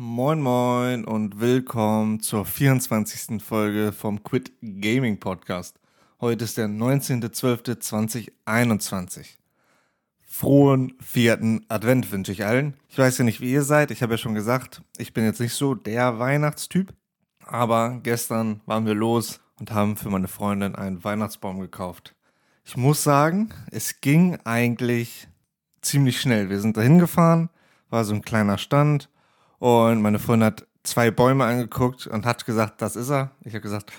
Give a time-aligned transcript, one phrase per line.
[0.00, 3.42] Moin Moin und willkommen zur 24.
[3.42, 5.80] Folge vom Quit Gaming Podcast.
[6.20, 9.26] Heute ist der 19.12.2021.
[10.20, 12.74] Frohen vierten Advent wünsche ich allen.
[12.88, 13.90] Ich weiß ja nicht, wie ihr seid.
[13.90, 16.94] Ich habe ja schon gesagt, ich bin jetzt nicht so der Weihnachtstyp.
[17.44, 22.14] Aber gestern waren wir los und haben für meine Freundin einen Weihnachtsbaum gekauft.
[22.64, 25.26] Ich muss sagen, es ging eigentlich
[25.82, 26.50] ziemlich schnell.
[26.50, 27.50] Wir sind dahin gefahren,
[27.90, 29.08] war so ein kleiner Stand
[29.58, 33.32] und meine Freundin hat zwei Bäume angeguckt und hat gesagt, das ist er.
[33.44, 33.92] Ich habe gesagt,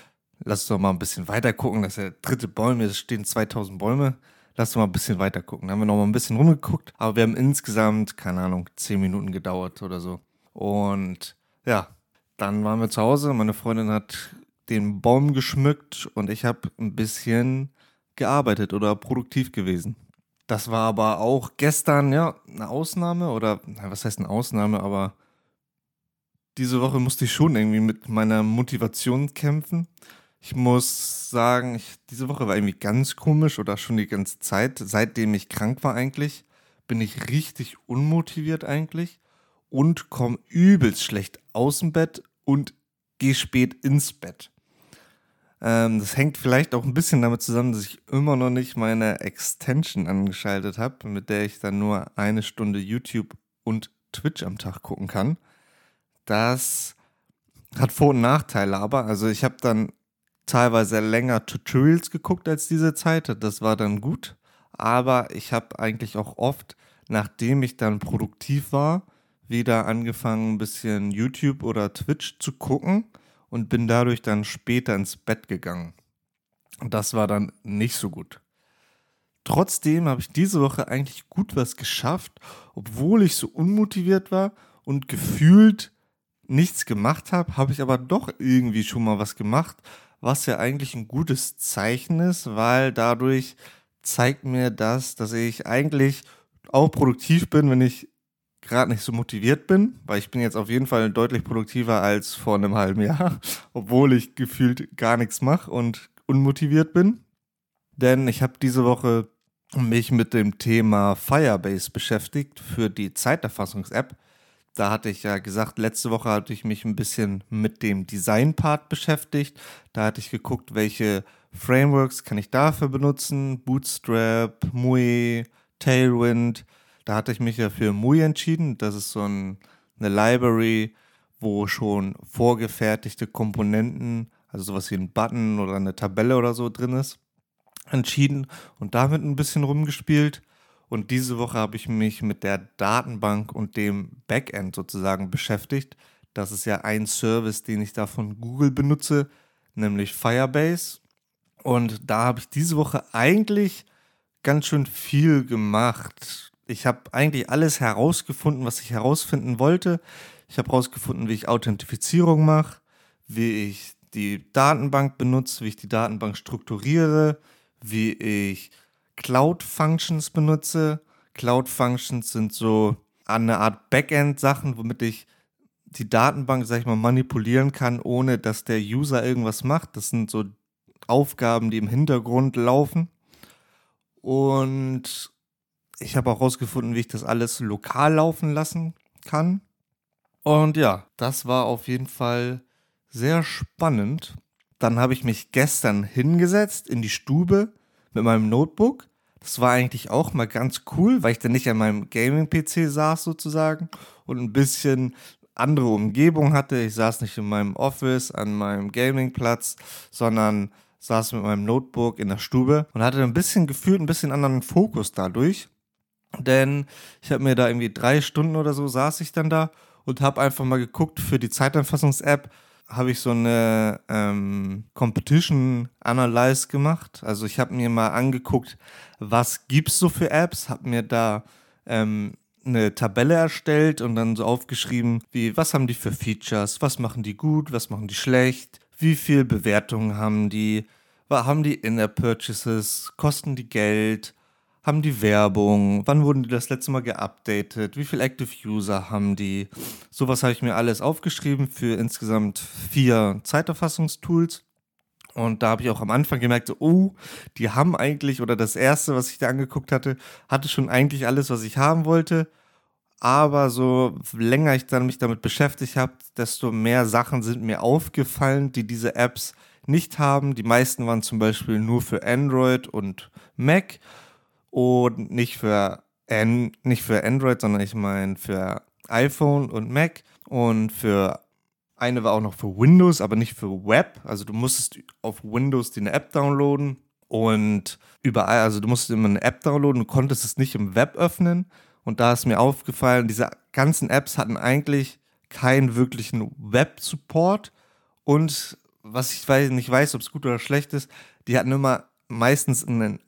[0.44, 1.82] lass doch mal ein bisschen weiter gucken.
[1.82, 4.16] Das ist der dritte Baum, hier stehen 2000 Bäume.
[4.56, 5.68] Lass uns mal ein bisschen weiter gucken.
[5.68, 9.00] Dann haben wir noch mal ein bisschen rumgeguckt, aber wir haben insgesamt, keine Ahnung, 10
[9.00, 10.20] Minuten gedauert oder so.
[10.52, 11.88] Und ja,
[12.36, 13.32] dann waren wir zu Hause.
[13.32, 14.34] Meine Freundin hat
[14.68, 17.70] den Baum geschmückt und ich habe ein bisschen
[18.16, 19.96] gearbeitet oder produktiv gewesen.
[20.46, 25.14] Das war aber auch gestern, ja, eine Ausnahme oder, was heißt eine Ausnahme, aber
[26.58, 29.88] diese Woche musste ich schon irgendwie mit meiner Motivation kämpfen.
[30.40, 34.78] Ich muss sagen, ich, diese Woche war irgendwie ganz komisch oder schon die ganze Zeit,
[34.78, 36.44] seitdem ich krank war eigentlich,
[36.86, 39.20] bin ich richtig unmotiviert eigentlich
[39.68, 42.74] und komme übelst schlecht aus dem Bett und
[43.18, 44.50] gehe spät ins Bett.
[45.60, 49.20] Ähm, das hängt vielleicht auch ein bisschen damit zusammen, dass ich immer noch nicht meine
[49.20, 54.82] Extension angeschaltet habe, mit der ich dann nur eine Stunde YouTube und Twitch am Tag
[54.82, 55.36] gucken kann.
[56.30, 56.94] Das
[57.76, 59.90] hat Vor- und Nachteile, aber also ich habe dann
[60.46, 63.42] teilweise länger Tutorials geguckt als diese Zeit.
[63.42, 64.36] Das war dann gut.
[64.70, 66.76] Aber ich habe eigentlich auch oft,
[67.08, 69.02] nachdem ich dann produktiv war,
[69.48, 73.06] wieder angefangen, ein bisschen YouTube oder Twitch zu gucken
[73.48, 75.94] und bin dadurch dann später ins Bett gegangen.
[76.78, 78.40] Das war dann nicht so gut.
[79.42, 82.38] Trotzdem habe ich diese Woche eigentlich gut was geschafft,
[82.76, 84.52] obwohl ich so unmotiviert war
[84.84, 85.90] und gefühlt
[86.50, 89.76] nichts gemacht habe, habe ich aber doch irgendwie schon mal was gemacht,
[90.20, 93.56] was ja eigentlich ein gutes Zeichen ist, weil dadurch
[94.02, 96.22] zeigt mir das, dass ich eigentlich
[96.68, 98.08] auch produktiv bin, wenn ich
[98.60, 102.34] gerade nicht so motiviert bin, weil ich bin jetzt auf jeden Fall deutlich produktiver als
[102.34, 103.40] vor einem halben Jahr,
[103.72, 107.20] obwohl ich gefühlt gar nichts mache und unmotiviert bin.
[107.96, 109.28] Denn ich habe diese Woche
[109.76, 114.16] mich mit dem Thema Firebase beschäftigt für die Zeiterfassungs-App
[114.74, 118.88] da hatte ich ja gesagt, letzte Woche hatte ich mich ein bisschen mit dem Design-Part
[118.88, 119.60] beschäftigt.
[119.92, 123.60] Da hatte ich geguckt, welche Frameworks kann ich dafür benutzen.
[123.64, 125.44] Bootstrap, Mui,
[125.78, 126.64] Tailwind.
[127.04, 128.78] Da hatte ich mich ja für Mui entschieden.
[128.78, 129.58] Das ist so ein,
[129.98, 130.94] eine Library,
[131.40, 136.92] wo schon vorgefertigte Komponenten, also sowas wie ein Button oder eine Tabelle oder so drin
[136.92, 137.18] ist,
[137.90, 138.46] entschieden
[138.78, 140.42] und damit ein bisschen rumgespielt.
[140.90, 145.96] Und diese Woche habe ich mich mit der Datenbank und dem Backend sozusagen beschäftigt.
[146.34, 149.30] Das ist ja ein Service, den ich da von Google benutze,
[149.76, 150.98] nämlich Firebase.
[151.62, 153.86] Und da habe ich diese Woche eigentlich
[154.42, 156.52] ganz schön viel gemacht.
[156.66, 160.00] Ich habe eigentlich alles herausgefunden, was ich herausfinden wollte.
[160.48, 162.80] Ich habe herausgefunden, wie ich Authentifizierung mache,
[163.28, 167.38] wie ich die Datenbank benutze, wie ich die Datenbank strukturiere,
[167.80, 168.72] wie ich
[169.22, 171.00] Cloud Functions benutze.
[171.34, 175.26] Cloud Functions sind so eine Art Backend-Sachen, womit ich
[175.84, 179.96] die Datenbank, sag ich mal, manipulieren kann, ohne dass der User irgendwas macht.
[179.96, 180.44] Das sind so
[181.06, 183.08] Aufgaben, die im Hintergrund laufen.
[184.22, 185.30] Und
[185.98, 188.94] ich habe auch herausgefunden, wie ich das alles lokal laufen lassen
[189.24, 189.60] kann.
[190.42, 192.62] Und ja, das war auf jeden Fall
[193.10, 194.36] sehr spannend.
[194.78, 197.74] Dann habe ich mich gestern hingesetzt in die Stube
[198.12, 199.09] mit meinem Notebook
[199.40, 203.24] das war eigentlich auch mal ganz cool, weil ich dann nicht an meinem Gaming-PC saß
[203.24, 203.88] sozusagen
[204.26, 205.16] und ein bisschen
[205.54, 206.80] andere Umgebung hatte.
[206.80, 209.76] Ich saß nicht in meinem Office, an meinem Gaming-Platz,
[210.10, 214.32] sondern saß mit meinem Notebook in der Stube und hatte ein bisschen gefühlt, ein bisschen
[214.32, 215.68] anderen Fokus dadurch.
[216.38, 216.86] Denn
[217.22, 219.70] ich habe mir da irgendwie drei Stunden oder so saß ich dann da
[220.04, 222.50] und habe einfach mal geguckt für die Zeitanfassungs-App,
[222.90, 227.22] habe ich so eine ähm, Competition Analyze gemacht.
[227.24, 228.76] Also ich habe mir mal angeguckt,
[229.18, 231.44] was gibt's so für Apps, habe mir da
[231.86, 232.34] ähm,
[232.64, 237.22] eine Tabelle erstellt und dann so aufgeschrieben, wie was haben die für Features, was machen
[237.22, 240.86] die gut, was machen die schlecht, wie viel Bewertungen haben die,
[241.30, 244.34] haben die In-App Purchases, kosten die Geld,
[244.82, 246.02] haben die Werbung?
[246.06, 247.96] Wann wurden die das letzte Mal geupdatet?
[247.96, 249.68] Wie viele Active User haben die?
[250.10, 254.64] Sowas habe ich mir alles aufgeschrieben für insgesamt vier Zeiterfassungstools.
[255.34, 257.14] Und da habe ich auch am Anfang gemerkt, so, oh,
[257.56, 260.16] die haben eigentlich, oder das erste, was ich da angeguckt hatte,
[260.48, 262.48] hatte schon eigentlich alles, was ich haben wollte.
[263.20, 268.72] aber so länger ich dann mich damit beschäftigt habe, desto mehr Sachen sind mir aufgefallen,
[268.72, 269.52] die diese Apps
[269.86, 270.54] nicht haben.
[270.54, 274.00] Die meisten waren zum Beispiel nur für Android und Mac
[274.70, 280.90] und nicht für, An nicht für Android, sondern ich meine für iPhone und Mac und
[280.90, 281.40] für
[281.96, 284.20] eine war auch noch für Windows, aber nicht für Web.
[284.24, 289.28] Also du musstest auf Windows die eine App downloaden und überall, also du musstest immer
[289.28, 291.70] eine App downloaden, du konntest es nicht im Web öffnen.
[292.02, 297.72] Und da ist mir aufgefallen, diese ganzen Apps hatten eigentlich keinen wirklichen Web-Support.
[298.24, 301.10] Und was ich weiß, nicht weiß, ob es gut oder schlecht ist,
[301.46, 303.20] die hatten immer meistens einen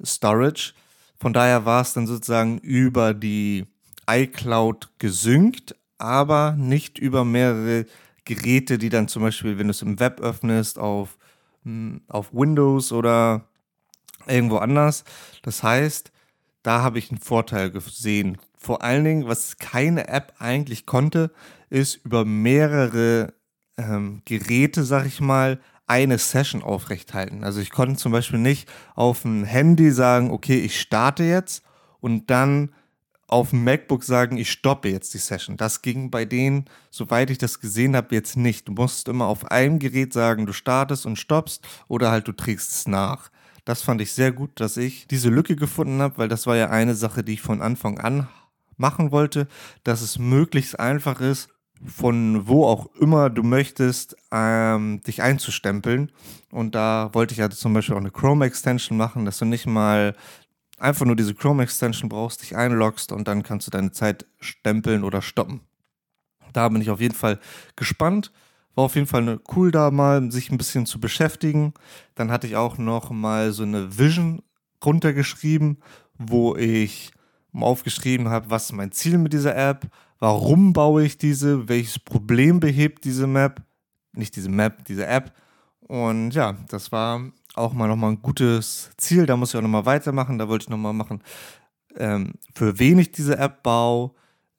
[0.00, 0.72] iCloud-Storage.
[1.18, 3.66] Von daher war es dann sozusagen über die
[4.08, 7.86] iCloud gesynkt, aber nicht über mehrere
[8.24, 11.18] Geräte, die dann zum Beispiel, wenn du es im Web öffnest, auf,
[11.64, 13.44] hm, auf Windows oder
[14.26, 15.04] irgendwo anders.
[15.42, 16.10] Das heißt,
[16.62, 18.38] da habe ich einen Vorteil gesehen.
[18.56, 21.30] Vor allen Dingen, was keine App eigentlich konnte,
[21.70, 23.32] ist über mehrere
[23.76, 25.60] ähm, Geräte, sag ich mal,
[25.90, 27.42] eine Session aufrechthalten.
[27.42, 31.64] Also ich konnte zum Beispiel nicht auf dem Handy sagen, okay, ich starte jetzt
[31.98, 32.72] und dann
[33.26, 35.56] auf dem MacBook sagen, ich stoppe jetzt die Session.
[35.56, 38.68] Das ging bei denen, soweit ich das gesehen habe, jetzt nicht.
[38.68, 42.70] Du musst immer auf einem Gerät sagen, du startest und stoppst oder halt du trägst
[42.70, 43.30] es nach.
[43.64, 46.70] Das fand ich sehr gut, dass ich diese Lücke gefunden habe, weil das war ja
[46.70, 48.28] eine Sache, die ich von Anfang an
[48.76, 49.48] machen wollte,
[49.82, 51.48] dass es möglichst einfach ist,
[51.84, 56.12] von wo auch immer du möchtest, ähm, dich einzustempeln.
[56.50, 60.14] Und da wollte ich also zum Beispiel auch eine Chrome-Extension machen, dass du nicht mal
[60.78, 65.22] einfach nur diese Chrome-Extension brauchst, dich einloggst und dann kannst du deine Zeit stempeln oder
[65.22, 65.60] stoppen.
[66.52, 67.38] Da bin ich auf jeden Fall
[67.76, 68.32] gespannt.
[68.74, 71.74] War auf jeden Fall eine, cool, da mal sich ein bisschen zu beschäftigen.
[72.14, 74.42] Dann hatte ich auch noch mal so eine Vision
[74.84, 75.78] runtergeschrieben,
[76.18, 77.12] wo ich
[77.52, 79.88] aufgeschrieben habe, was ist mein Ziel mit dieser App,
[80.20, 83.62] warum baue ich diese, welches Problem behebt diese Map,
[84.12, 85.32] nicht diese Map, diese App.
[85.80, 87.20] Und ja, das war
[87.54, 89.26] auch mal nochmal ein gutes Ziel.
[89.26, 90.38] Da muss ich auch nochmal weitermachen.
[90.38, 91.22] Da wollte ich nochmal machen,
[91.96, 94.12] ähm, für wen ich diese App baue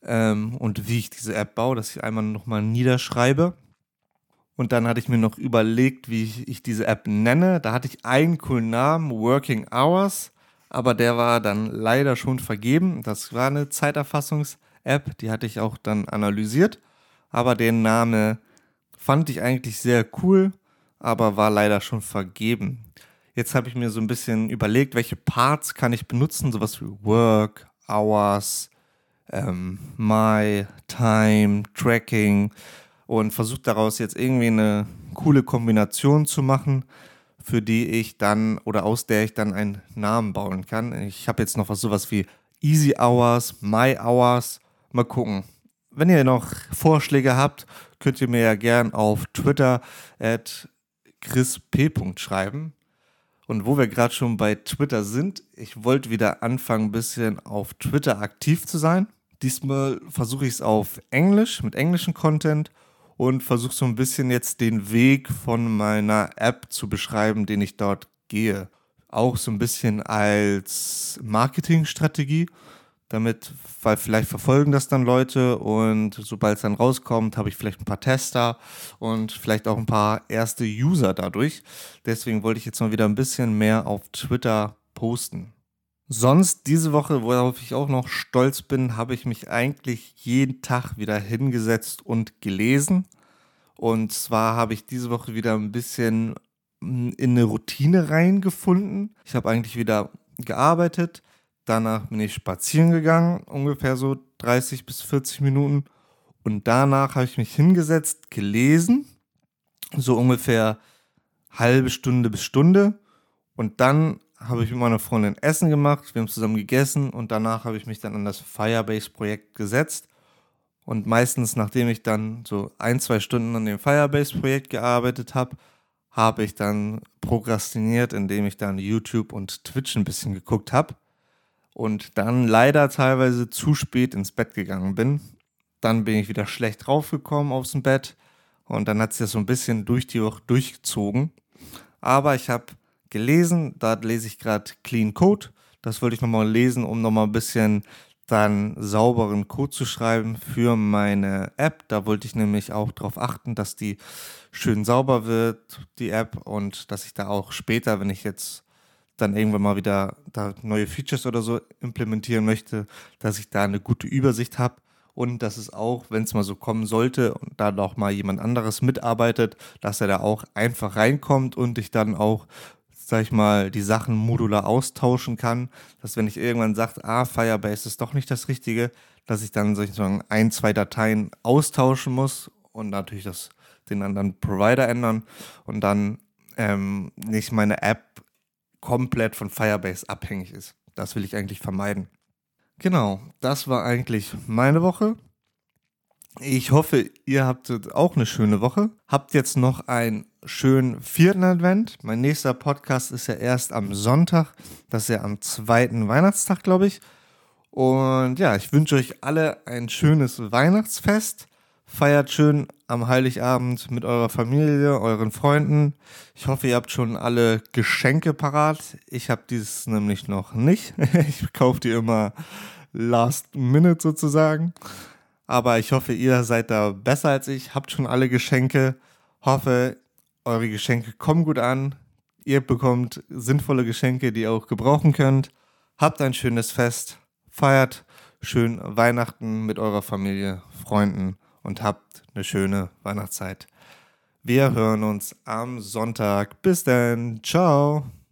[0.03, 3.55] ähm, und wie ich diese App baue, dass ich einmal nochmal niederschreibe.
[4.55, 7.59] Und dann hatte ich mir noch überlegt, wie ich, diese App nenne.
[7.61, 10.31] Da hatte ich einen coolen Namen, Working Hours,
[10.69, 13.01] aber der war dann leider schon vergeben.
[13.01, 14.59] Das war eine Zeiterfassungs-App,
[15.21, 16.79] die hatte ich auch dann analysiert.
[17.29, 18.37] Aber den Namen
[18.97, 20.51] fand ich eigentlich sehr cool
[21.01, 22.83] aber war leider schon vergeben.
[23.35, 26.91] Jetzt habe ich mir so ein bisschen überlegt, welche Parts kann ich benutzen, sowas wie
[27.01, 28.69] Work, Hours,
[29.31, 32.51] ähm, My, Time, Tracking
[33.07, 36.85] und versucht daraus jetzt irgendwie eine coole Kombination zu machen,
[37.43, 40.93] für die ich dann oder aus der ich dann einen Namen bauen kann.
[41.01, 42.27] Ich habe jetzt noch was sowas wie
[42.61, 44.60] Easy Hours, My Hours.
[44.93, 45.43] Mal gucken.
[45.89, 47.65] Wenn ihr noch Vorschläge habt,
[47.99, 49.81] könnt ihr mir ja gern auf Twitter
[50.19, 50.67] at
[51.21, 51.89] Chris P.
[52.17, 52.73] schreiben.
[53.47, 57.73] Und wo wir gerade schon bei Twitter sind, ich wollte wieder anfangen, ein bisschen auf
[57.75, 59.07] Twitter aktiv zu sein.
[59.41, 62.71] Diesmal versuche ich es auf Englisch, mit englischem Content
[63.17, 67.77] und versuche so ein bisschen jetzt den Weg von meiner App zu beschreiben, den ich
[67.77, 68.69] dort gehe.
[69.07, 72.47] Auch so ein bisschen als Marketingstrategie
[73.13, 77.81] damit, weil vielleicht verfolgen das dann Leute und sobald es dann rauskommt, habe ich vielleicht
[77.81, 78.57] ein paar Tester
[78.99, 81.63] und vielleicht auch ein paar erste User dadurch.
[82.05, 85.53] Deswegen wollte ich jetzt mal wieder ein bisschen mehr auf Twitter posten.
[86.07, 90.97] Sonst diese Woche, worauf ich auch noch stolz bin, habe ich mich eigentlich jeden Tag
[90.97, 93.07] wieder hingesetzt und gelesen.
[93.77, 96.35] Und zwar habe ich diese Woche wieder ein bisschen
[96.81, 99.15] in eine Routine reingefunden.
[99.23, 101.23] Ich habe eigentlich wieder gearbeitet,
[101.65, 105.85] Danach bin ich spazieren gegangen, ungefähr so 30 bis 40 Minuten.
[106.43, 109.05] Und danach habe ich mich hingesetzt, gelesen,
[109.95, 110.79] so ungefähr
[111.51, 112.99] halbe Stunde bis Stunde.
[113.55, 117.63] Und dann habe ich mit meiner Freundin Essen gemacht, wir haben zusammen gegessen und danach
[117.63, 120.07] habe ich mich dann an das Firebase-Projekt gesetzt.
[120.83, 125.57] Und meistens, nachdem ich dann so ein, zwei Stunden an dem Firebase-Projekt gearbeitet habe,
[126.09, 130.95] habe ich dann prokrastiniert, indem ich dann YouTube und Twitch ein bisschen geguckt habe
[131.73, 135.21] und dann leider teilweise zu spät ins Bett gegangen bin.
[135.79, 138.15] Dann bin ich wieder schlecht raufgekommen aus dem Bett
[138.65, 141.31] und dann hat sich das so ein bisschen durch die Woche durchgezogen.
[142.01, 142.65] Aber ich habe
[143.09, 145.47] gelesen, da lese ich gerade Clean Code.
[145.81, 147.83] Das wollte ich nochmal lesen, um nochmal ein bisschen
[148.27, 151.83] dann sauberen Code zu schreiben für meine App.
[151.89, 153.97] Da wollte ich nämlich auch darauf achten, dass die
[154.51, 158.63] schön sauber wird, die App, und dass ich da auch später, wenn ich jetzt
[159.21, 162.87] dann irgendwann mal wieder da neue Features oder so implementieren möchte,
[163.19, 164.75] dass ich da eine gute Übersicht habe
[165.13, 168.39] und dass es auch, wenn es mal so kommen sollte und da noch mal jemand
[168.39, 172.47] anderes mitarbeitet, dass er da auch einfach reinkommt und ich dann auch
[173.11, 175.69] sag ich mal, die Sachen modular austauschen kann,
[176.01, 178.89] dass wenn ich irgendwann sage, ah, Firebase ist doch nicht das Richtige,
[179.25, 183.49] dass ich dann sozusagen ein, zwei Dateien austauschen muss und natürlich das,
[183.89, 185.23] den anderen Provider ändern
[185.65, 186.19] und dann
[186.55, 188.20] ähm, nicht meine App
[188.81, 190.75] komplett von Firebase abhängig ist.
[190.95, 192.09] Das will ich eigentlich vermeiden.
[192.79, 195.15] Genau, das war eigentlich meine Woche.
[196.39, 198.89] Ich hoffe, ihr habt auch eine schöne Woche.
[199.07, 201.97] Habt jetzt noch einen schönen vierten Advent.
[202.03, 204.53] Mein nächster Podcast ist ja erst am Sonntag.
[204.89, 207.01] Das ist ja am zweiten Weihnachtstag, glaube ich.
[207.69, 211.47] Und ja, ich wünsche euch alle ein schönes Weihnachtsfest.
[211.93, 215.93] Feiert schön am Heiligabend mit eurer Familie, euren Freunden.
[216.33, 218.97] Ich hoffe, ihr habt schon alle Geschenke parat.
[219.07, 220.93] Ich habe dieses nämlich noch nicht.
[221.27, 222.31] Ich kaufe die immer
[222.93, 224.73] last minute sozusagen.
[225.47, 228.95] Aber ich hoffe, ihr seid da besser als ich, habt schon alle Geschenke.
[229.41, 229.97] Hoffe,
[230.45, 231.95] eure Geschenke kommen gut an.
[232.45, 235.51] Ihr bekommt sinnvolle Geschenke, die ihr auch gebrauchen könnt.
[235.97, 237.19] Habt ein schönes Fest.
[237.49, 238.05] Feiert
[238.41, 243.67] schön Weihnachten mit eurer Familie, Freunden und habt eine schöne Weihnachtszeit.
[244.43, 246.61] Wir hören uns am Sonntag.
[246.61, 247.41] Bis dann.
[247.43, 248.05] Ciao.